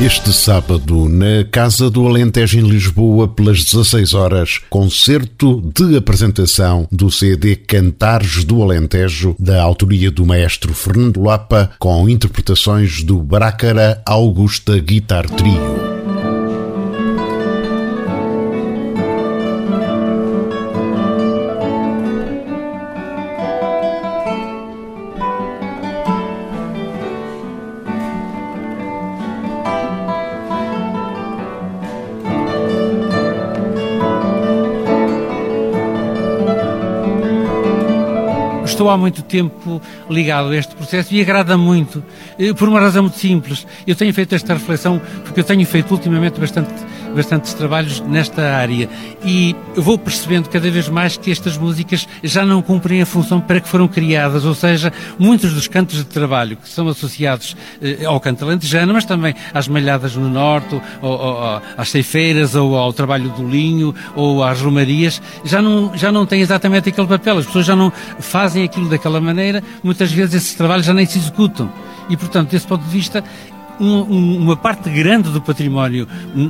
Este 0.00 0.32
sábado, 0.32 1.08
na 1.08 1.44
Casa 1.50 1.88
do 1.88 2.06
Alentejo 2.06 2.58
em 2.58 2.62
Lisboa, 2.62 3.28
pelas 3.28 3.62
16 3.62 4.12
horas, 4.12 4.60
concerto 4.68 5.62
de 5.72 5.96
apresentação 5.96 6.88
do 6.90 7.10
CD 7.12 7.54
Cantares 7.54 8.42
do 8.44 8.60
Alentejo, 8.60 9.36
da 9.38 9.62
autoria 9.62 10.10
do 10.10 10.26
maestro 10.26 10.74
Fernando 10.74 11.22
Lapa, 11.22 11.70
com 11.78 12.08
interpretações 12.08 13.04
do 13.04 13.22
Brácara 13.22 14.02
Augusta 14.04 14.76
Guitar 14.78 15.30
Trio. 15.30 15.84
Estou 38.84 38.90
há 38.90 38.98
muito 38.98 39.22
tempo 39.22 39.80
ligado 40.10 40.50
a 40.50 40.56
este 40.56 40.74
processo 40.74 41.14
e 41.14 41.20
agrada 41.20 41.56
muito, 41.56 42.04
eh, 42.38 42.52
por 42.52 42.68
uma 42.68 42.78
razão 42.78 43.04
muito 43.04 43.18
simples. 43.18 43.66
Eu 43.86 43.94
tenho 43.94 44.12
feito 44.12 44.34
esta 44.34 44.52
reflexão 44.52 45.00
porque 45.22 45.40
eu 45.40 45.44
tenho 45.44 45.64
feito 45.66 45.90
ultimamente 45.90 46.38
bastante, 46.38 46.70
bastantes 47.14 47.54
trabalhos 47.54 48.00
nesta 48.00 48.42
área 48.42 48.88
e 49.24 49.54
vou 49.76 49.96
percebendo 49.96 50.48
cada 50.48 50.70
vez 50.70 50.88
mais 50.88 51.16
que 51.16 51.30
estas 51.30 51.56
músicas 51.56 52.06
já 52.22 52.44
não 52.44 52.60
cumprem 52.60 53.00
a 53.00 53.06
função 53.06 53.40
para 53.40 53.60
que 53.60 53.68
foram 53.68 53.88
criadas, 53.88 54.44
ou 54.44 54.54
seja, 54.54 54.92
muitos 55.18 55.52
dos 55.52 55.68
cantos 55.68 55.98
de 55.98 56.04
trabalho 56.04 56.56
que 56.56 56.68
são 56.68 56.88
associados 56.88 57.56
eh, 57.80 58.04
ao 58.04 58.20
canto 58.20 58.44
alentejano, 58.44 58.92
mas 58.92 59.04
também 59.04 59.34
às 59.52 59.68
malhadas 59.68 60.16
no 60.16 60.28
norte, 60.28 60.80
ou, 61.00 61.10
ou, 61.10 61.62
às 61.76 61.88
ceifeiras, 61.88 62.54
ou 62.54 62.76
ao 62.76 62.92
trabalho 62.92 63.30
do 63.30 63.48
linho, 63.48 63.94
ou 64.14 64.42
às 64.42 64.60
romarias, 64.60 65.22
já 65.44 65.62
não, 65.62 65.96
já 65.96 66.10
não 66.10 66.26
têm 66.26 66.40
exatamente 66.40 66.88
aquele 66.88 67.06
papel. 67.06 67.38
As 67.38 67.46
pessoas 67.46 67.66
já 67.66 67.76
não 67.76 67.92
fazem 68.18 68.64
aquilo 68.64 68.88
daquela 68.88 69.20
maneira, 69.20 69.62
muitas 69.82 70.10
vezes 70.12 70.34
esses 70.34 70.54
trabalhos 70.54 70.86
já 70.86 70.94
nem 70.94 71.06
se 71.06 71.18
executam. 71.18 71.70
E, 72.08 72.16
portanto, 72.16 72.50
desse 72.50 72.66
ponto 72.66 72.84
de 72.84 72.90
vista, 72.90 73.24
um, 73.80 74.02
um, 74.02 74.38
uma 74.38 74.56
parte 74.56 74.90
grande 74.90 75.30
do 75.30 75.40
património, 75.40 76.06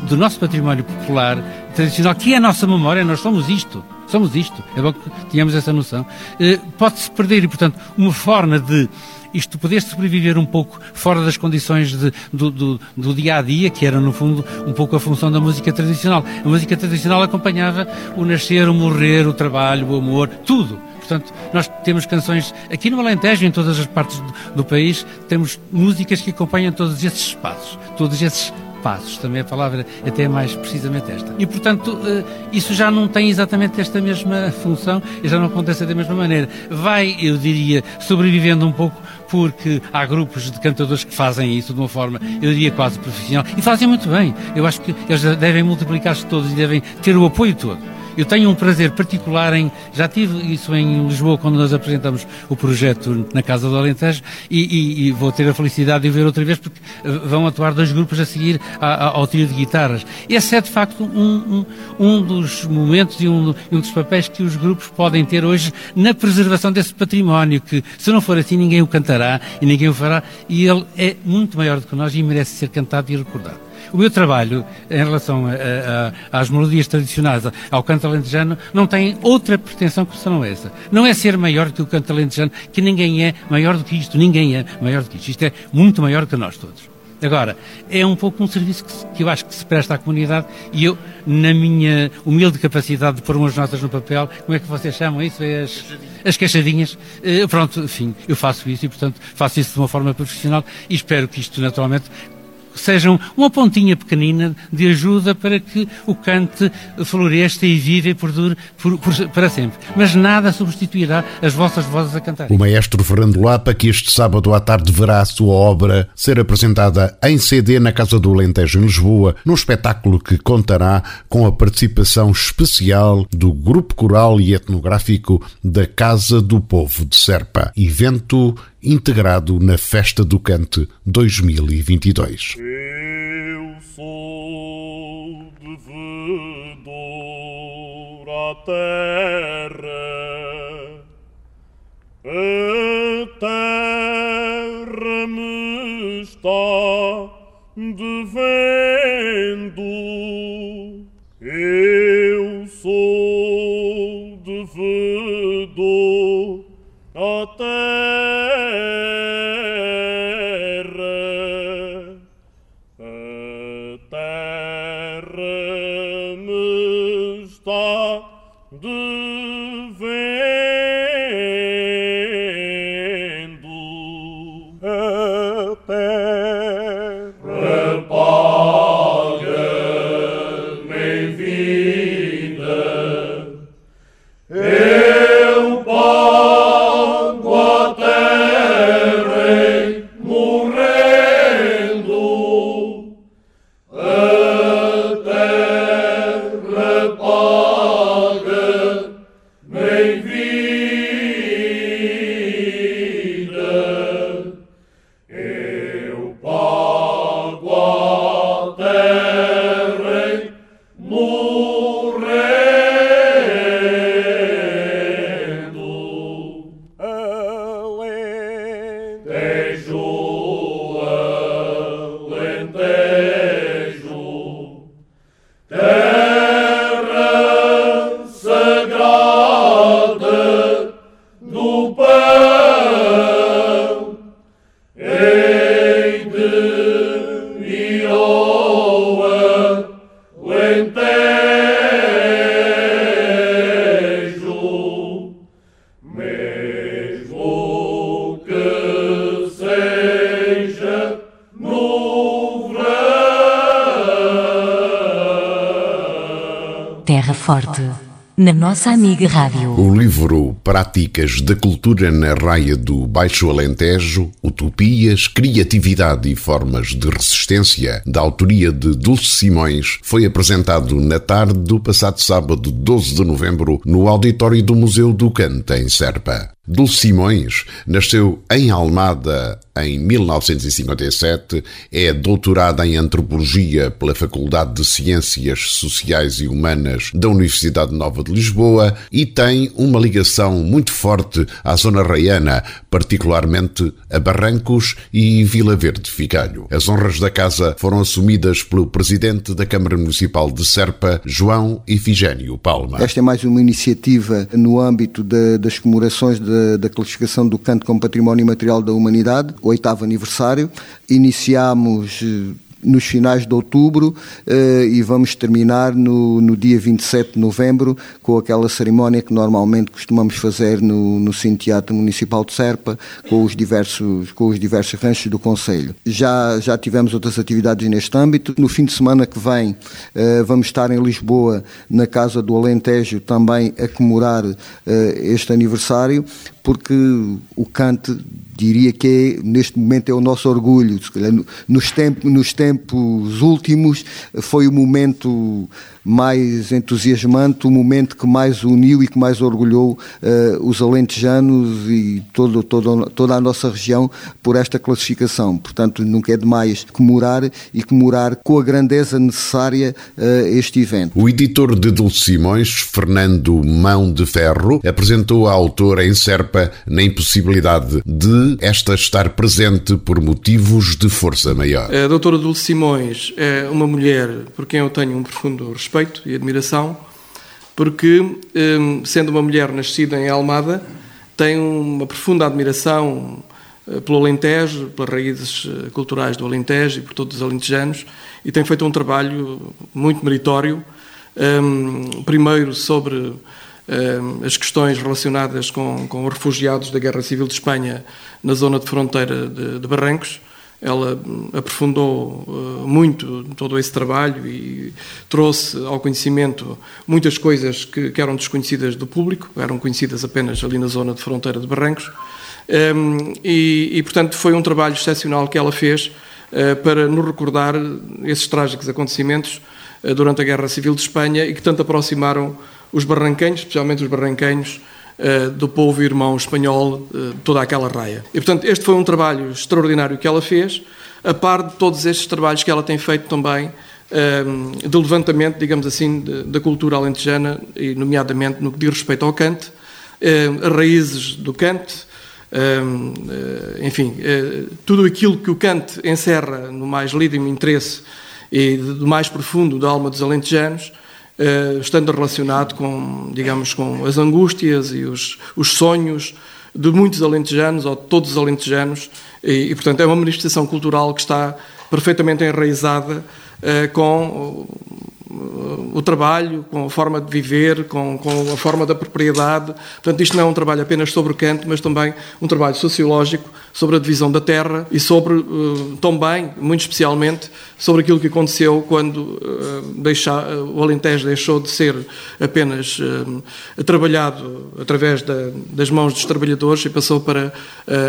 do 0.09 0.17
nosso 0.17 0.39
património 0.39 0.85
popular, 0.85 1.39
tradicional, 1.75 2.15
que 2.15 2.35
é 2.35 2.37
a 2.37 2.41
nossa 2.41 2.67
memória, 2.67 3.05
nós 3.05 3.21
somos 3.21 3.49
isto. 3.49 3.85
Somos 4.07 4.37
isto. 4.37 4.63
É 4.77 4.83
bom 4.83 4.93
que 4.93 5.11
tenhamos 5.31 5.55
essa 5.55 5.73
noção. 5.73 6.07
Eh, 6.39 6.61
Pode-se 6.79 7.11
perder 7.11 7.43
e, 7.43 7.49
portanto, 7.49 7.79
uma 7.97 8.13
forma 8.13 8.59
de 8.61 8.89
isto 9.35 9.59
poder 9.59 9.83
sobreviver 9.83 10.39
um 10.39 10.47
pouco 10.47 10.81
fora 10.95 11.25
das 11.25 11.37
condições 11.37 11.91
de, 11.91 12.13
do, 12.33 12.51
do, 12.51 12.81
do, 12.97 13.15
dia 13.15 13.37
a 13.37 13.43
dia, 13.43 13.69
que 13.69 13.85
era 13.85 14.01
no 14.01 14.13
fundo 14.13 14.45
um 14.67 14.73
pouco 14.73 14.97
a 14.97 15.01
função 15.01 15.31
da 15.31 15.41
música 15.41 15.73
tradicional. 15.73 16.25
A 16.45 16.49
música 16.49 16.77
tradicional 16.77 17.23
acompanhava 17.23 17.87
o 18.17 18.25
nascer, 18.25 18.69
o 18.69 18.75
morrer, 18.75 19.27
o 19.27 19.33
trabalho, 19.33 19.87
o 19.89 19.97
amor, 19.97 20.29
tudo. 20.29 20.79
Portanto, 20.99 21.35
nós 21.53 21.69
temos 21.85 22.07
canções 22.07 22.55
aqui 22.73 22.89
no 22.89 22.99
Alentejo, 22.99 23.45
em 23.45 23.51
todas 23.51 23.79
as 23.79 23.87
partes 23.87 24.19
do, 24.21 24.35
do 24.57 24.65
país, 24.65 25.05
temos 25.29 25.61
músicas 25.71 26.23
que 26.23 26.31
acompanham 26.31 26.73
todos 26.73 27.05
esses 27.05 27.29
espaços, 27.29 27.79
todos 27.99 28.23
esses 28.23 28.53
passos, 28.85 29.17
também 29.17 29.41
a 29.41 29.45
palavra 29.45 29.87
até 30.07 30.25
é 30.25 30.29
mais 30.29 30.55
precisamente 30.55 31.11
esta. 31.11 31.35
E, 31.39 31.47
portanto, 31.47 31.99
isso 32.53 32.75
já 32.75 32.91
não 32.91 33.09
tem 33.09 33.31
exatamente 33.31 33.81
esta 33.81 33.99
mesma 33.99 34.53
função 34.63 35.03
e 35.23 35.29
já 35.29 35.39
não 35.39 35.47
acontece 35.47 35.87
da 35.87 35.95
mesma 35.95 36.15
maneira. 36.15 36.47
Vai, 36.71 37.17
eu 37.19 37.39
diria, 37.39 37.83
sobrevivendo 37.99 38.67
um 38.67 38.73
pouco 38.73 39.01
porque 39.29 39.81
há 39.93 40.05
grupos 40.07 40.51
de 40.51 40.61
cantadores 40.61 41.05
que 41.05 41.15
fazem 41.15 41.57
isso 41.57 41.73
de 41.73 41.81
uma 41.81 41.89
forma, 41.89 42.21
eu 42.43 42.53
diria, 42.53 42.71
quase 42.71 42.99
profissional 42.99 43.45
e 43.57 43.63
fazem 43.63 43.89
muito 43.89 44.09
bem. 44.09 44.35
Eu 44.55 44.67
acho 44.67 44.81
que 44.81 44.95
eles 45.09 45.23
devem 45.37 45.63
multiplicar-se 45.63 46.27
todos 46.27 46.53
e 46.53 46.55
devem 46.55 46.83
ter 47.03 47.17
o 47.17 47.25
apoio 47.25 47.55
todo. 47.55 47.79
Eu 48.17 48.25
tenho 48.25 48.49
um 48.49 48.55
prazer 48.55 48.93
particular 48.93 49.53
em. 49.55 49.71
Já 49.93 50.07
tive 50.07 50.53
isso 50.53 50.75
em 50.75 51.07
Lisboa 51.07 51.37
quando 51.37 51.57
nós 51.57 51.73
apresentamos 51.73 52.27
o 52.49 52.57
projeto 52.57 53.27
na 53.35 53.43
Casa 53.43 53.69
do 53.69 53.77
Alentejo 53.77 54.23
e, 54.51 54.63
e, 54.63 55.07
e 55.07 55.13
vou 55.13 55.33
ter 55.33 55.49
a 55.49 55.55
felicidade 55.55 56.03
de 56.03 56.11
ver 56.11 56.25
outra 56.25 56.45
vez 56.45 56.59
porque 56.59 56.81
eh, 57.05 57.11
vão 57.25 57.47
atuar 57.47 57.75
dois 57.75 57.91
grupos 57.93 58.21
a 58.21 58.25
seguir 58.25 58.61
ao 58.81 59.27
trio 59.27 59.47
de 59.47 59.55
guitarras. 59.55 60.07
Esse 60.29 60.55
é 60.57 60.61
de 60.61 60.71
facto 60.71 61.03
um, 61.03 61.65
um, 61.99 62.07
um 62.07 62.23
dos 62.23 62.65
momentos 62.65 63.21
e 63.21 63.29
um, 63.29 63.55
um, 63.73 63.81
dos 63.81 63.91
papéis 63.91 64.29
que 64.29 64.43
os 64.43 64.57
grupos 64.57 64.89
podem 64.89 65.25
ter 65.25 65.45
hoje 65.45 65.73
na 65.97 66.15
preservação 66.15 66.71
desse 66.71 66.95
património, 66.95 67.61
que 67.61 67.83
se 67.99 68.11
não 68.11 68.21
for 68.21 68.39
assim 68.39 68.57
ninguém 68.57 68.83
o 68.83 68.87
cantará 68.87 69.41
e 69.61 69.67
ninguém 69.67 69.89
o 69.89 69.95
fará 69.95 70.23
e 70.49 70.67
ele 70.67 70.85
é 70.97 71.17
muito 71.25 71.57
maior 71.57 71.81
do 71.81 71.87
que 71.87 71.97
nós 71.97 72.15
e 72.15 72.23
merece 72.23 72.57
ser 72.57 72.69
cantado 72.69 73.11
e 73.13 73.17
recordado. 73.17 73.64
O 73.95 73.97
meu 73.97 74.11
trabalho 74.11 74.67
em 74.91 74.97
relação 74.97 75.47
a, 75.47 75.53
a, 76.33 76.41
às 76.41 76.51
melodias 76.51 76.89
tradicionais, 76.89 77.45
ao 77.71 77.81
canto 77.85 78.09
alentejano, 78.09 78.59
não 78.73 78.89
tem 78.89 79.17
outra 79.23 79.57
pretensão 79.57 80.05
que 80.05 80.29
não 80.29 80.45
essa. 80.45 80.73
Não 80.91 81.07
é 81.07 81.15
ser 81.15 81.39
maior 81.39 81.71
que 81.71 81.81
o 81.81 81.87
canto 81.87 82.13
alentejano, 82.13 82.51
que 82.73 82.83
ninguém 82.83 83.25
é 83.25 83.35
maior 83.49 83.77
do 83.77 83.85
que 83.85 83.95
isto, 83.95 84.19
ninguém 84.19 84.57
é 84.57 84.65
maior 84.81 85.05
do 85.05 85.11
que 85.11 85.17
isto. 85.17 85.29
Isto 85.29 85.45
é 85.45 85.53
muito 85.73 86.03
maior 86.03 86.27
que 86.27 86.35
nós 86.35 86.57
todos. 86.57 86.93
Agora, 87.23 87.57
é 87.89 88.05
um 88.05 88.17
pouco 88.17 88.43
um 88.43 88.49
serviço 88.49 88.85
que, 88.85 88.93
que, 89.17 89.23
eu 89.23 89.29
acho 89.29 89.45
que 89.45 89.55
se 89.55 89.65
presta 89.65 89.95
à 89.95 89.99
comunidade 89.99 90.49
e 90.73 90.85
eu, 90.85 90.99
na 91.25 91.55
minha 91.55 92.11
humilde 92.27 92.59
capacidade 92.59 93.19
de 93.19 93.23
pôr 93.23 93.37
umas 93.37 93.57
notas 93.57 93.81
no 93.81 93.89
papel, 93.89 94.29
como 94.45 94.57
é 94.57 94.59
que 94.59 94.67
vocês 94.67 94.95
chamam 94.97 95.23
isso? 95.23 95.41
É 95.41 95.63
as, 95.63 95.85
as 96.25 96.37
queixadinhas. 96.37 96.99
Uh, 97.23 97.47
pronto, 97.49 97.81
enfim, 97.81 98.13
eu 98.27 98.35
faço 98.35 98.69
isso 98.69 98.87
e, 98.87 98.89
portanto, 98.89 99.21
faço 99.37 99.61
isso 99.61 99.75
de 99.75 99.79
uma 99.79 99.89
forma 99.89 100.13
profissional 100.13 100.65
e 100.91 100.97
espero 100.97 101.29
que 101.29 101.39
isto, 101.39 101.61
naturalmente, 101.61 102.11
sejam 102.75 103.19
uma 103.37 103.51
pontinha 103.51 103.97
pequenina 103.97 104.55
de 104.73 104.89
ajuda 104.89 105.35
para 105.35 105.59
que 105.61 105.89
o 106.07 106.15
cante 106.15 106.71
floresça 107.05 107.67
e 107.67 107.77
viva 107.79 108.09
e 108.09 108.15
perdure 108.15 108.57
por, 108.81 108.99
por, 108.99 109.29
para 109.29 109.49
sempre. 109.49 109.79
Mas 109.97 110.15
nada 110.15 110.53
substituirá 110.53 111.25
as 111.43 111.53
vossas 111.53 111.85
vozes 111.87 112.15
a 112.15 112.21
cantar. 112.21 112.51
O 112.51 112.59
maestro 112.59 113.03
Fernando 113.03 113.41
Lapa, 113.41 113.75
que 113.75 113.89
este 113.89 114.13
sábado 114.13 114.53
à 114.55 114.61
tarde 114.61 114.93
verá 114.93 115.21
a 115.21 115.25
sua 115.25 115.55
obra 115.55 116.09
ser 116.15 116.39
apresentada 116.39 117.17
em 117.23 117.39
CD 117.39 117.79
na 117.79 117.93
Casa 117.93 118.19
do 118.19 118.33
Alentejo, 118.33 118.79
em 118.79 118.83
Lisboa, 118.83 119.37
num 119.45 119.55
espetáculo 119.55 120.19
que 120.19 120.39
contará 120.39 121.03
com 121.29 121.47
a 121.47 121.53
participação 121.53 122.31
especial 122.31 123.27
do 123.31 123.53
Grupo 123.53 123.95
Coral 123.95 124.41
e 124.41 124.55
Etnográfico 124.55 125.45
da 125.63 125.87
Casa 125.87 126.41
do 126.41 126.61
Povo 126.61 127.05
de 127.05 127.17
Serpa. 127.17 127.73
Evento 127.77 128.55
integrado 128.85 129.59
na 129.59 129.79
Festa 129.79 130.23
do 130.23 130.39
Cante 130.39 130.87
2022. 131.07 132.57
Eu 132.59 133.77
sou 133.95 135.51
devedor 135.59 136.85
à 138.29 138.55
terra, 138.67 139.89
a 142.27 143.27
terra 143.41 145.27
me 145.29 146.21
está 146.23 147.31
devendo. 147.77 148.55
Eu 151.41 152.67
sou 152.69 153.34
Terra 257.15 257.33
Forte, 257.33 257.81
na 258.37 258.53
nossa 258.53 258.91
amiga 258.91 259.29
Rádio. 259.29 259.79
O 259.79 259.97
livro 259.97 260.57
Práticas 260.65 261.41
da 261.41 261.55
Cultura 261.55 262.11
na 262.11 262.35
Raia 262.35 262.77
do 262.77 263.07
Baixo 263.07 263.49
Alentejo, 263.49 264.33
Utopias, 264.43 265.29
Criatividade 265.29 266.29
e 266.29 266.35
Formas 266.35 266.89
de 266.89 267.09
Resistência, 267.09 268.03
da 268.05 268.21
autoria 268.21 268.73
de 268.73 268.97
Dulce 268.97 269.27
Simões, 269.27 270.01
foi 270.03 270.25
apresentado 270.25 271.01
na 271.01 271.21
tarde 271.21 271.61
do 271.61 271.79
passado 271.79 272.21
sábado 272.21 272.73
12 272.73 273.15
de 273.15 273.25
novembro 273.25 273.81
no 273.87 274.09
auditório 274.09 274.61
do 274.61 274.75
Museu 274.75 275.13
do 275.13 275.31
Cante, 275.31 275.75
em 275.75 275.89
Serpa. 275.89 276.51
Dulce 276.67 276.97
Simões 276.97 277.67
nasceu 277.87 278.43
em 278.51 278.71
Almada 278.71 279.61
em 279.77 279.99
1957, 279.99 281.65
é 281.91 282.13
doutorada 282.13 282.87
em 282.87 282.97
Antropologia 282.97 283.91
pela 283.91 284.15
Faculdade 284.15 284.75
de 284.75 284.85
Ciências 284.85 285.73
Sociais 285.73 286.35
e 286.35 286.47
Humanas 286.47 287.11
da 287.13 287.29
Universidade 287.29 287.93
Nova 287.93 288.23
de 288.23 288.33
Lisboa 288.33 288.95
e 289.11 289.27
tem 289.27 289.73
uma 289.75 289.99
ligação 289.99 290.53
muito 290.59 290.93
forte 290.93 291.45
à 291.65 291.75
zona 291.75 292.03
raiana, 292.03 292.63
particularmente 292.89 293.93
a 294.09 294.21
Barrancos 294.21 294.95
e 295.13 295.43
Vila 295.43 295.75
Verde 295.75 296.09
Ficalho. 296.09 296.69
As 296.71 296.89
honras 296.89 297.19
da 297.19 297.31
casa 297.31 297.75
foram 297.77 298.01
assumidas 298.01 298.63
pelo 298.63 298.87
presidente 298.87 299.55
da 299.55 299.67
Câmara 299.67 299.97
Municipal 299.97 300.53
de 300.53 300.65
Serpa, 300.65 301.21
João 301.25 301.83
Ifigênio 301.87 302.57
Palma. 302.57 303.03
Esta 303.03 303.19
é 303.19 303.23
mais 303.23 303.43
uma 303.43 303.61
iniciativa 303.61 304.49
no 304.53 304.81
âmbito 304.81 305.25
de, 305.25 305.59
das 305.59 305.81
comemorações 305.81 306.39
de, 306.39 306.54
da 306.79 306.89
classificação 306.89 307.49
do 307.49 307.59
canto 307.59 307.87
como 307.87 308.01
património 308.01 308.47
material 308.47 308.83
da 308.83 308.93
humanidade 308.93 309.55
oitavo 309.63 310.05
aniversário. 310.05 310.71
Iniciámos 311.09 312.21
eh, 312.23 312.55
nos 312.85 313.05
finais 313.05 313.47
de 313.47 313.55
outubro 313.55 314.15
uh, 314.47 314.85
e 314.85 315.03
vamos 315.03 315.35
terminar 315.35 315.95
no, 315.95 316.41
no 316.41 316.57
dia 316.57 316.79
27 316.79 317.33
de 317.35 317.39
novembro 317.39 317.97
com 318.23 318.37
aquela 318.37 318.69
cerimónia 318.69 319.23
que 319.23 319.33
normalmente 319.33 319.91
costumamos 319.91 320.37
fazer 320.37 320.81
no, 320.81 321.19
no 321.19 321.33
Cine 321.33 321.57
Teatro 321.57 321.95
Municipal 321.95 322.45
de 322.45 322.53
Serpa 322.53 322.99
com 323.29 323.43
os 323.45 323.57
diversos, 323.57 324.33
com 324.33 324.49
os 324.49 324.59
diversos 324.59 325.01
ranchos 325.01 325.27
do 325.27 325.39
Conselho. 325.39 325.95
Já, 326.05 326.59
já 326.61 326.77
tivemos 326.77 327.15
outras 327.15 327.39
atividades 327.39 327.89
neste 327.89 328.17
âmbito. 328.17 328.55
No 328.59 328.69
fim 328.69 328.85
de 328.85 328.93
semana 328.93 329.27
que 329.27 329.39
vem 329.39 329.71
uh, 329.71 330.45
vamos 330.47 330.67
estar 330.67 330.91
em 330.91 331.03
Lisboa, 331.03 331.65
na 331.89 332.07
Casa 332.07 332.43
do 332.43 332.57
Alentejo, 332.57 333.21
também 333.21 333.73
a 333.79 333.89
comemorar 333.89 334.45
uh, 334.45 334.55
este 334.87 335.53
aniversário 335.53 336.25
porque 336.65 336.95
o 337.55 337.67
Kant 337.67 338.11
diria 338.57 338.91
que 338.91 339.37
é, 339.39 339.43
neste 339.47 339.79
momento 339.79 340.09
é 340.09 340.15
o 340.15 340.21
nosso 340.21 340.49
orgulho. 340.49 340.99
Nos, 341.69 341.91
tempos, 341.91 342.33
nos 342.33 342.53
tempos 342.55 342.74
últimos 343.41 344.05
foi 344.41 344.67
o 344.67 344.73
momento 344.73 345.69
mais 346.05 346.71
entusiasmante, 346.71 347.67
o 347.67 347.71
momento 347.71 348.17
que 348.17 348.27
mais 348.27 348.63
uniu 348.63 349.03
e 349.03 349.09
que 349.09 349.19
mais 349.19 349.41
orgulhou 349.41 349.99
uh, 350.23 350.69
os 350.69 350.83
alentejanos 350.83 351.89
e 351.89 352.23
todo, 352.33 352.63
todo, 352.63 353.11
toda 353.11 353.35
a 353.35 353.41
nossa 353.41 353.71
região 353.71 354.11
por 354.43 354.57
esta 354.57 354.79
classificação. 354.79 355.57
Portanto, 355.57 356.05
nunca 356.05 356.33
é 356.35 356.37
demais 356.37 356.85
comemorar 356.93 357.51
e 357.73 357.83
comemorar 357.83 358.37
com 358.37 358.59
a 358.59 358.63
grandeza 358.63 359.19
necessária 359.19 359.95
uh, 360.19 360.47
este 360.49 360.81
evento. 360.81 361.13
O 361.15 361.29
editor 361.29 361.79
de 361.79 361.91
Dulce 361.91 362.21
Simões, 362.21 362.71
Fernando 362.71 363.65
Mão 363.65 364.13
de 364.13 364.27
Ferro, 364.27 364.81
apresentou 364.87 365.49
a 365.49 365.53
autora 365.53 366.07
em 366.07 366.15
Serpa 366.15 366.71
na 366.87 367.03
impossibilidade 367.03 368.03
de 368.05 368.57
esta 368.61 368.95
estar 368.95 369.31
presente 369.31 369.97
por 369.97 370.21
motivos 370.21 370.97
de 370.97 371.09
força 371.09 371.55
maior. 371.55 371.95
A 371.95 372.09
doutora 372.09 372.37
Dulce 372.37 372.65
Simões 372.65 373.33
é 373.37 373.69
uma 373.71 373.87
mulher 373.87 374.29
por 374.55 374.67
quem 374.67 374.81
eu 374.81 374.91
tenho 374.91 375.17
um 375.17 375.23
profundo 375.23 375.73
respeito 375.73 375.94
respeito 375.95 376.23
e 376.27 376.35
admiração, 376.35 376.97
porque, 377.77 378.21
hum, 378.21 379.05
sendo 379.05 379.29
uma 379.29 379.43
mulher 379.43 379.71
nascida 379.71 380.19
em 380.19 380.29
Almada, 380.29 380.83
tem 381.37 381.59
uma 381.59 382.07
profunda 382.07 382.47
admiração 382.47 383.43
eh, 383.89 384.01
pelo 384.01 384.19
Alentejo, 384.19 384.87
pelas 384.87 385.11
raízes 385.11 385.67
eh, 385.69 385.91
culturais 385.91 386.37
do 386.37 386.45
Alentejo 386.45 387.01
e 387.01 387.03
por 387.03 387.15
todos 387.15 387.37
os 387.37 387.43
alentejanos, 387.43 388.07
e 388.45 388.51
tem 388.51 388.65
feito 388.65 388.85
um 388.85 388.91
trabalho 388.91 389.73
muito 389.93 390.25
meritório, 390.25 390.85
hum, 391.37 392.23
primeiro 392.25 392.75
sobre 392.75 393.17
hum, 393.17 394.41
as 394.45 394.57
questões 394.57 394.99
relacionadas 394.99 395.71
com, 395.71 396.07
com 396.09 396.27
os 396.27 396.35
refugiados 396.35 396.91
da 396.91 396.99
Guerra 396.99 397.23
Civil 397.23 397.47
de 397.47 397.55
Espanha 397.55 398.05
na 398.43 398.55
zona 398.55 398.79
de 398.79 398.87
fronteira 398.87 399.49
de, 399.49 399.79
de 399.79 399.87
Barrancos, 399.89 400.41
ela 400.81 401.19
aprofundou 401.53 402.45
uh, 402.47 402.87
muito 402.87 403.45
todo 403.57 403.79
esse 403.79 403.91
trabalho 403.91 404.47
e 404.47 404.93
trouxe 405.29 405.79
ao 405.85 405.99
conhecimento 405.99 406.79
muitas 407.07 407.39
coisas 407.39 407.85
que, 407.85 408.11
que, 408.11 408.21
eram 408.21 408.37
desconhecidas 408.37 408.95
do 408.95 409.07
público, 409.07 409.49
eram 409.57 409.79
conhecidas 409.79 410.25
apenas 410.25 410.63
ali 410.63 410.77
na 410.77 410.87
zona 410.87 411.15
de 411.15 411.23
fronteira 411.23 411.59
de 411.59 411.67
Barrancos. 411.67 412.11
Um, 412.69 413.35
e, 413.45 413.91
e, 413.93 414.03
portanto, 414.03 414.37
foi 414.37 414.55
um 414.55 414.63
trabalho 414.63 414.95
excepcional 414.95 415.49
que 415.49 415.59
ela 415.59 415.73
fez 415.73 416.11
uh, 416.53 416.77
para 416.83 417.07
nos 417.09 417.25
recordar 417.25 417.75
esses 418.25 418.47
trágicos 418.47 418.89
acontecimentos 418.89 419.61
uh, 420.03 420.15
durante 420.15 420.41
a 420.43 420.45
Guerra 420.45 420.69
Civil 420.69 420.95
de 420.95 421.03
Espanha 421.03 421.45
e 421.45 421.55
que 421.55 421.63
tanto 421.63 421.83
aproximaram 421.83 422.57
os 422.93 423.05
barranquenhos, 423.05 423.61
especialmente 423.61 424.03
os 424.03 424.09
barranquenhos, 424.09 424.81
do 425.57 425.69
povo 425.69 426.03
irmão 426.03 426.37
espanhol, 426.37 427.07
uh, 427.15 427.35
toda 427.45 427.63
aquela 427.63 427.89
raia. 427.89 428.25
E, 428.35 428.39
portanto, 428.39 428.65
este 428.65 428.85
foi 428.85 428.95
um 428.95 429.05
trabalho 429.05 429.51
extraordinário 429.51 430.19
que 430.19 430.27
ela 430.27 430.43
fez, 430.43 430.83
a 431.23 431.33
par 431.33 431.63
de 431.63 431.77
todos 431.77 432.05
estes 432.05 432.27
trabalhos 432.27 432.65
que 432.65 432.71
ela 432.71 432.83
tem 432.83 432.99
feito 432.99 433.29
também 433.29 433.67
uh, 433.67 434.89
de 434.89 434.97
levantamento, 434.97 435.59
digamos 435.59 435.87
assim, 435.87 436.23
da 436.47 436.61
cultura 436.61 436.97
alentejana, 436.97 437.61
e 437.77 437.95
nomeadamente 437.95 438.63
no 438.63 438.73
que 438.73 438.79
diz 438.79 438.91
respeito 438.91 439.25
ao 439.25 439.33
cante, 439.33 439.73
as 440.63 440.73
raízes 440.73 441.35
do 441.35 441.53
cante, 441.53 442.07
enfim, 443.83 444.15
tudo 444.87 445.05
aquilo 445.05 445.37
que 445.37 445.51
o 445.51 445.57
cante 445.57 446.01
encerra 446.03 446.71
no 446.71 446.87
mais 446.87 447.11
lídimo 447.11 447.47
interesse 447.47 448.01
e 448.51 448.77
do 448.77 449.07
mais 449.07 449.29
profundo 449.29 449.79
da 449.79 449.89
alma 449.89 450.09
dos 450.09 450.23
alentejanos, 450.23 450.93
eh, 450.93 451.04
estando 451.81 452.13
relacionado 452.13 452.75
com, 452.75 453.31
digamos, 453.33 453.75
com 453.75 454.05
as 454.07 454.19
angústias 454.19 454.93
e 454.93 455.05
os, 455.05 455.39
os 455.57 455.73
sonhos 455.73 456.35
de 456.75 456.91
muitos 456.91 457.23
alentejanos, 457.23 457.85
ou 457.85 457.95
de 457.95 458.03
todos 458.03 458.33
os 458.33 458.37
alentejanos, 458.37 459.11
e, 459.43 459.71
e, 459.71 459.75
portanto 459.75 460.01
é 460.01 460.07
uma 460.07 460.17
manifestação 460.17 460.67
cultural 460.67 461.15
que 461.15 461.21
está 461.21 461.57
perfeitamente 461.91 462.43
enraizada 462.43 463.25
uh, 463.63 463.93
com 463.93 464.67
o 465.95 466.03
trabalho, 466.03 466.67
com 466.73 466.87
a 466.87 466.91
forma 466.91 467.21
de 467.21 467.31
viver, 467.31 467.85
com, 467.85 468.19
com, 468.19 468.53
a 468.53 468.57
forma 468.57 468.85
da 468.85 468.97
propriedade. 468.97 469.73
Portanto, 470.03 470.21
isto 470.21 470.37
não 470.37 470.43
é 470.43 470.47
um 470.47 470.53
trabalho 470.53 470.83
apenas 470.83 471.13
sobre 471.13 471.33
o 471.33 471.37
canto, 471.37 471.69
mas 471.69 471.81
também 471.81 472.13
um 472.43 472.49
trabalho 472.49 472.75
sociológico 472.75 473.49
sobre 473.73 473.95
a 473.95 473.99
divisão 474.01 474.31
da 474.31 474.41
terra 474.41 474.89
e 474.91 474.99
sobre, 474.99 475.35
uh, 475.35 475.97
também, 476.01 476.51
muito 476.57 476.81
especialmente, 476.81 477.49
sobre 477.79 478.03
aquilo 478.03 478.19
que 478.19 478.27
aconteceu 478.27 478.85
quando 478.89 479.19
uh, 479.19 480.73
o 480.75 480.83
Alentejo 480.83 481.27
deixou 481.27 481.61
de 481.61 481.71
ser 481.71 481.95
apenas 482.41 483.01
trabalhado 483.87 484.73
através 484.81 485.23
da, 485.23 485.51
das 485.71 485.91
mãos 485.91 486.13
dos 486.13 486.25
trabalhadores 486.25 486.85
e 486.85 486.91
passou 486.91 487.21
para 487.21 487.53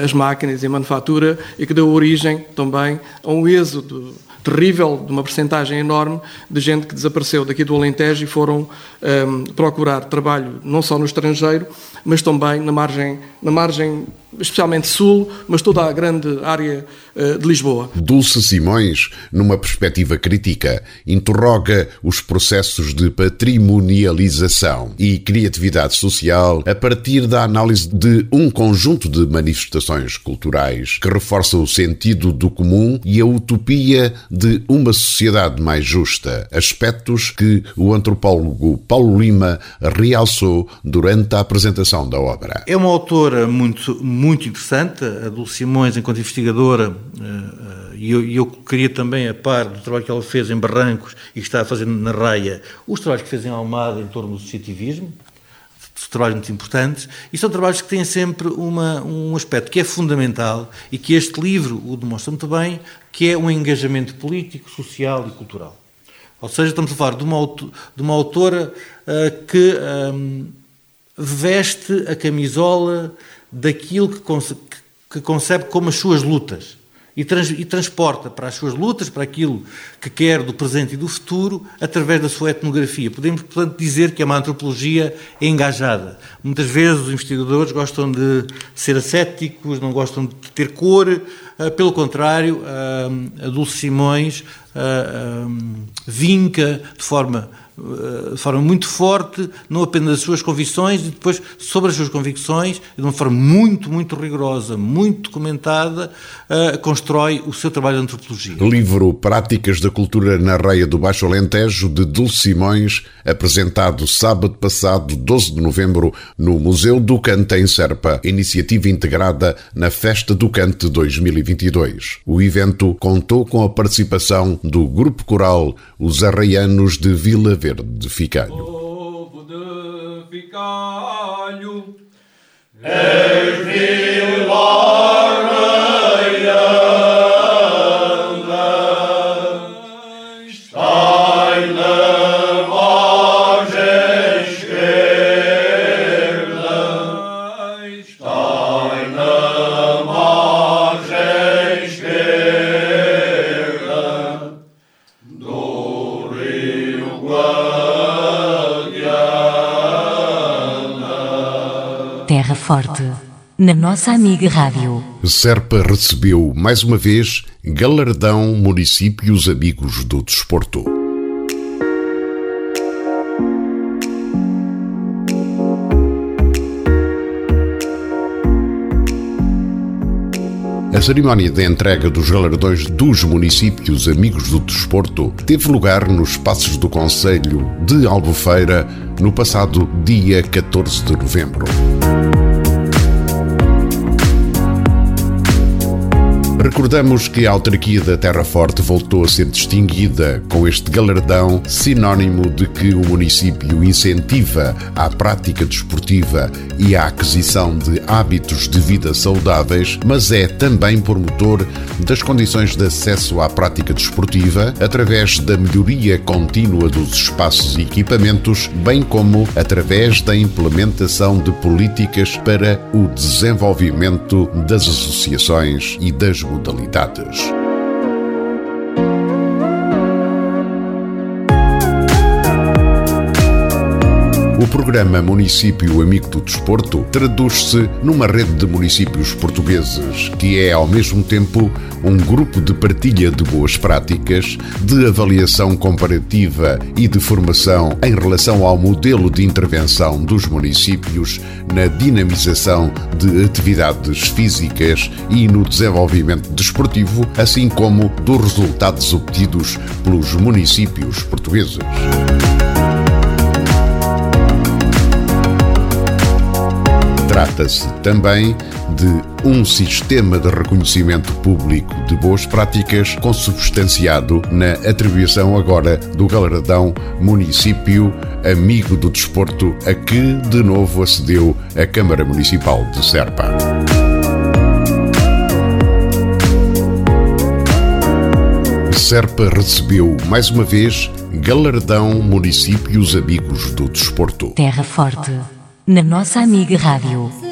as 0.03 0.11
máquinas 0.13 0.63
e 0.63 0.65
a 0.65 0.69
manufatura 0.69 1.37
e 1.59 1.65
que 1.67 1.73
deu 1.73 1.89
origem 1.89 2.45
também 2.55 2.99
a 3.23 3.31
um 3.31 3.47
êxodo 3.47 4.13
terrível, 4.45 5.03
de 5.03 5.11
uma 5.11 5.23
percentagem 5.23 5.79
enorme 5.79 6.21
de 6.49 6.61
gente 6.61 6.85
que 6.85 6.93
desapareceu 6.93 7.43
daqui 7.43 7.63
do 7.63 7.75
Alentejo 7.75 8.23
e 8.23 8.27
foram 8.27 8.69
um, 9.01 9.43
procurar 9.53 10.01
trabalho 10.01 10.59
não 10.63 10.83
só 10.83 10.99
no 10.99 11.05
estrangeiro, 11.05 11.65
mas 12.05 12.21
também 12.21 12.61
na 12.61 12.71
margem, 12.71 13.19
na 13.41 13.51
margem 13.51 14.05
especialmente 14.39 14.87
sul, 14.87 15.29
mas 15.47 15.61
toda 15.61 15.83
a 15.83 15.91
grande 15.91 16.39
área 16.43 16.85
uh, 17.15 17.37
de 17.37 17.47
Lisboa. 17.47 17.89
Dulce 17.95 18.41
Simões, 18.41 19.09
numa 19.31 19.57
perspectiva 19.57 20.17
crítica, 20.17 20.83
interroga 21.05 21.89
os 22.03 22.21
processos 22.21 22.93
de 22.93 23.09
patrimonialização 23.09 24.93
e 24.97 25.17
criatividade 25.19 25.95
social 25.95 26.63
a 26.65 26.75
partir 26.75 27.27
da 27.27 27.43
análise 27.43 27.87
de 27.87 28.25
um 28.31 28.49
conjunto 28.49 29.09
de 29.09 29.25
manifestações 29.25 30.17
culturais 30.17 30.97
que 31.01 31.09
reforçam 31.09 31.63
o 31.63 31.67
sentido 31.67 32.31
do 32.31 32.49
comum 32.49 32.99
e 33.05 33.19
a 33.19 33.25
utopia 33.25 34.13
de 34.29 34.63
uma 34.67 34.93
sociedade 34.93 35.61
mais 35.61 35.85
justa, 35.85 36.47
aspectos 36.51 37.31
que 37.31 37.63
o 37.75 37.93
antropólogo 37.93 38.77
Paulo 38.87 39.19
Lima 39.19 39.59
realçou 39.81 40.67
durante 40.83 41.35
a 41.35 41.39
apresentação 41.39 42.07
da 42.07 42.19
obra. 42.19 42.63
É 42.67 42.75
uma 42.75 42.89
autora 42.89 43.47
muito 43.47 43.75
muito 43.85 44.24
interessante, 44.33 45.03
a 45.03 45.29
Dulce 45.29 45.55
Simões, 45.55 45.95
enquanto 45.97 46.17
investigadora, 46.17 46.95
e 47.95 48.11
eu, 48.11 48.27
eu 48.27 48.45
queria 48.45 48.89
também, 48.89 49.27
a 49.27 49.33
par 49.33 49.65
do 49.65 49.81
trabalho 49.81 50.03
que 50.03 50.11
ela 50.11 50.21
fez 50.21 50.49
em 50.49 50.57
Barrancos 50.57 51.15
e 51.35 51.39
que 51.39 51.47
está 51.47 51.61
a 51.61 51.65
fazer 51.65 51.85
na 51.85 52.11
Raia, 52.11 52.61
os 52.87 52.99
trabalhos 52.99 53.23
que 53.23 53.29
fez 53.29 53.45
em 53.45 53.49
Almada 53.49 54.01
em 54.01 54.07
torno 54.07 54.29
do 54.29 54.35
associativismo, 54.37 55.13
trabalhos 56.15 56.35
muito 56.35 56.51
importantes, 56.51 57.09
e 57.33 57.37
são 57.37 57.49
trabalhos 57.49 57.81
que 57.81 57.89
têm 57.89 58.05
sempre 58.05 58.47
uma, 58.47 59.03
um 59.03 59.35
aspecto 59.35 59.69
que 59.69 59.81
é 59.81 59.83
fundamental 59.83 60.71
e 60.89 60.97
que 60.97 61.13
este 61.13 61.41
livro 61.41 61.81
o 61.85 61.97
demonstra 61.97 62.31
muito 62.31 62.47
bem, 62.47 62.79
que 63.11 63.29
é 63.29 63.37
um 63.37 63.51
engajamento 63.51 64.15
político, 64.15 64.69
social 64.69 65.27
e 65.27 65.31
cultural. 65.31 65.77
Ou 66.39 66.47
seja, 66.47 66.69
estamos 66.69 66.91
a 66.91 66.95
falar 66.95 67.15
de 67.17 67.23
uma, 67.23 67.37
de 67.95 68.01
uma 68.01 68.13
autora 68.13 68.73
uh, 69.07 69.45
que 69.45 69.75
um, 70.13 70.47
veste 71.17 72.05
a 72.07 72.15
camisola 72.15 73.13
daquilo 73.55 74.09
que, 74.09 74.19
conce, 74.19 74.55
que 75.09 75.21
concebe 75.21 75.65
como 75.65 75.87
as 75.87 75.95
suas 75.95 76.23
lutas 76.23 76.77
e, 77.15 77.23
trans, 77.23 77.49
e, 77.51 77.63
transporta 77.63 78.29
para 78.29 78.49
as 78.49 78.55
suas 78.55 78.73
lutas, 78.73 79.09
para 79.09 79.23
aquilo 79.23 79.63
que 80.01 80.09
quer 80.09 80.43
do 80.43 80.53
presente 80.53 80.95
e 80.95 80.97
do 80.97 81.07
futuro, 81.07 81.65
através 81.79 82.21
da 82.21 82.27
sua 82.27 82.51
etnografia. 82.51 83.09
Podemos, 83.09 83.41
portanto, 83.43 83.77
dizer 83.79 84.11
que 84.13 84.21
é 84.21 84.25
uma 84.25 84.35
antropologia 84.35 85.15
engajada. 85.39 86.19
Muitas 86.43 86.65
vezes 86.65 87.03
os 87.03 87.13
investigadores 87.13 87.71
gostam 87.71 88.11
de 88.11 88.45
ser 88.75 88.97
ascéticos, 88.97 89.79
não 89.79 89.93
gostam 89.93 90.25
de 90.25 90.35
ter 90.53 90.73
cor, 90.73 91.07
uh, 91.07 91.71
pelo 91.71 91.93
contrário, 91.93 92.57
uh, 92.57 93.45
a 93.45 93.47
Dulce 93.47 93.77
Simões 93.77 94.43
uh, 94.75 95.85
vinca 96.05 96.81
de 96.97 97.03
forma 97.03 97.49
de 98.31 98.37
forma 98.37 98.61
muito 98.61 98.87
forte, 98.87 99.49
não 99.69 99.83
apenas 99.83 100.15
as 100.15 100.19
suas 100.21 100.41
convicções, 100.41 101.01
e 101.01 101.09
depois 101.09 101.41
sobre 101.57 101.91
as 101.91 101.97
suas 101.97 102.09
convicções, 102.09 102.81
de 102.97 103.03
uma 103.03 103.11
forma 103.11 103.35
muito, 103.35 103.89
muito 103.91 104.15
rigorosa, 104.15 104.77
muito 104.77 105.29
documentada, 105.29 106.11
uh, 106.49 106.77
constrói 106.79 107.43
o 107.45 107.53
seu 107.53 107.69
trabalho 107.69 107.97
de 107.97 108.03
antropologia. 108.03 108.55
Livro 108.59 109.13
Práticas 109.13 109.79
da 109.79 109.89
Cultura 109.89 110.37
na 110.37 110.55
Raia 110.55 110.87
do 110.87 110.97
Baixo 110.97 111.25
Alentejo, 111.25 111.89
de 111.89 112.05
Dulce 112.05 112.37
Simões, 112.37 113.03
apresentado 113.25 114.07
sábado 114.07 114.55
passado, 114.55 115.15
12 115.15 115.55
de 115.55 115.61
novembro, 115.61 116.13
no 116.37 116.59
Museu 116.59 116.99
do 116.99 117.19
Cante 117.19 117.55
em 117.55 117.67
Serpa, 117.67 118.21
iniciativa 118.23 118.87
integrada 118.87 119.55
na 119.73 119.89
Festa 119.89 120.33
do 120.33 120.49
Cante 120.49 120.89
2022. 120.89 122.19
O 122.25 122.41
evento 122.41 122.95
contou 122.99 123.45
com 123.45 123.63
a 123.63 123.69
participação 123.69 124.59
do 124.63 124.87
Grupo 124.87 125.25
Coral 125.25 125.75
Os 125.99 126.23
Arraianos 126.23 126.97
de 126.97 127.13
Vila 127.13 127.55
Verde 127.65 127.81
de 127.81 128.09
Ficalho. 128.09 128.63
Povo 128.63 129.43
de 129.43 130.29
Ficalho, 130.29 131.95
forte 162.65 163.03
na 163.59 163.75
nossa 163.75 164.11
amiga 164.11 164.49
Rádio. 164.49 165.03
Serpa 165.23 165.83
recebeu 165.87 166.51
mais 166.55 166.81
uma 166.81 166.97
vez 166.97 167.43
galardão 167.63 168.55
Municípios 168.55 169.47
Amigos 169.47 170.03
do 170.03 170.23
Desporto. 170.23 170.83
A 180.91 181.01
cerimónia 181.01 181.51
de 181.51 181.63
entrega 181.63 182.09
dos 182.09 182.31
galardões 182.31 182.87
dos 182.87 183.23
municípios 183.23 184.07
amigos 184.07 184.49
do 184.49 184.59
desporto 184.61 185.31
teve 185.45 185.67
lugar 185.67 186.07
nos 186.07 186.35
passos 186.35 186.77
do 186.77 186.89
Conselho 186.89 187.69
de 187.85 188.07
Albufeira 188.07 188.87
no 189.21 189.31
passado 189.31 189.87
dia 190.03 190.41
14 190.41 191.03
de 191.03 191.13
novembro. 191.15 191.65
Recordamos 196.57 197.27
que 197.27 197.45
a 197.45 197.51
autarquia 197.51 198.01
da 198.01 198.17
Terra 198.17 198.43
Forte 198.43 198.81
voltou 198.81 199.23
a 199.23 199.27
ser 199.27 199.45
distinguida 199.45 200.41
com 200.49 200.67
este 200.67 200.89
galardão, 200.89 201.61
sinónimo 201.67 202.49
de 202.49 202.67
que 202.67 202.93
o 202.93 203.05
município 203.05 203.83
incentiva 203.83 204.75
a 204.95 205.09
prática 205.09 205.65
desportiva 205.65 206.51
e 206.77 206.95
a 206.95 207.07
aquisição 207.07 207.77
de 207.77 208.01
hábitos 208.07 208.67
de 208.67 208.79
vida 208.79 209.13
saudáveis, 209.13 209.99
mas 210.05 210.31
é 210.31 210.47
também 210.47 210.99
promotor 210.99 211.65
das 211.99 212.23
condições 212.23 212.75
de 212.75 212.85
acesso 212.85 213.41
à 213.41 213.49
prática 213.49 213.93
desportiva 213.93 214.73
através 214.79 215.39
da 215.39 215.57
melhoria 215.57 216.17
contínua 216.17 216.89
dos 216.89 217.13
espaços 217.13 217.77
e 217.77 217.81
equipamentos, 217.81 218.69
bem 218.83 219.01
como 219.01 219.47
através 219.55 220.21
da 220.21 220.35
implementação 220.35 221.37
de 221.37 221.51
políticas 221.51 222.37
para 222.37 222.79
o 222.93 223.07
desenvolvimento 223.07 224.47
das 224.67 224.83
associações 224.83 225.97
e 225.99 226.11
das 226.11 226.44
modalidades. 226.49 227.64
O 234.65 234.67
programa 234.67 235.21
Município 235.21 236.01
Amigo 236.01 236.27
do 236.27 236.41
Desporto 236.41 237.05
traduz-se 237.11 237.87
numa 238.01 238.25
rede 238.25 238.51
de 238.53 238.65
municípios 238.65 239.31
portugueses 239.31 240.29
que 240.39 240.59
é, 240.59 240.71
ao 240.71 240.87
mesmo 240.87 241.23
tempo, 241.23 241.71
um 242.03 242.17
grupo 242.17 242.59
de 242.59 242.73
partilha 242.73 243.29
de 243.29 243.43
boas 243.43 243.77
práticas, 243.77 244.57
de 244.81 245.05
avaliação 245.05 245.77
comparativa 245.77 246.79
e 246.97 247.07
de 247.07 247.19
formação 247.19 247.95
em 248.03 248.15
relação 248.15 248.65
ao 248.65 248.75
modelo 248.75 249.29
de 249.29 249.45
intervenção 249.45 250.23
dos 250.23 250.47
municípios 250.47 251.39
na 251.71 251.85
dinamização 251.85 252.91
de 253.19 253.45
atividades 253.45 254.29
físicas 254.29 255.11
e 255.29 255.47
no 255.47 255.63
desenvolvimento 255.63 256.49
desportivo, 256.53 257.23
assim 257.37 257.69
como 257.69 258.09
dos 258.23 258.41
resultados 258.41 259.13
obtidos 259.13 259.77
pelos 260.03 260.33
municípios 260.33 261.21
portugueses. 261.21 261.77
Trata-se 267.35 267.85
também 267.95 268.55
de 268.95 269.45
um 269.45 269.65
sistema 269.65 270.39
de 270.39 270.47
reconhecimento 270.47 271.33
público 271.41 271.93
de 272.05 272.15
boas 272.15 272.45
práticas 272.45 273.13
consubstanciado 273.15 274.41
na 274.49 274.71
atribuição 274.89 275.57
agora 275.57 275.97
do 275.97 276.27
galardão 276.27 276.93
Município 277.19 278.13
Amigo 278.49 278.95
do 278.95 279.09
Desporto, 279.09 279.75
a 279.85 279.93
que 279.93 280.35
de 280.47 280.63
novo 280.63 281.03
acedeu 281.03 281.53
a 281.75 281.85
Câmara 281.85 282.23
Municipal 282.23 282.85
de 282.91 283.05
Serpa. 283.05 283.53
Serpa 288.93 289.49
recebeu 289.53 290.15
mais 290.27 290.49
uma 290.49 290.63
vez 290.63 291.11
galardão 291.33 292.13
Municípios 292.21 293.13
Amigos 293.13 293.71
do 293.71 293.89
Desporto. 293.89 294.51
Terra 294.51 294.83
Forte 294.85 295.33
na 295.87 296.01
nossa 296.01 296.39
amiga 296.39 296.77
Rádio. 296.77 297.44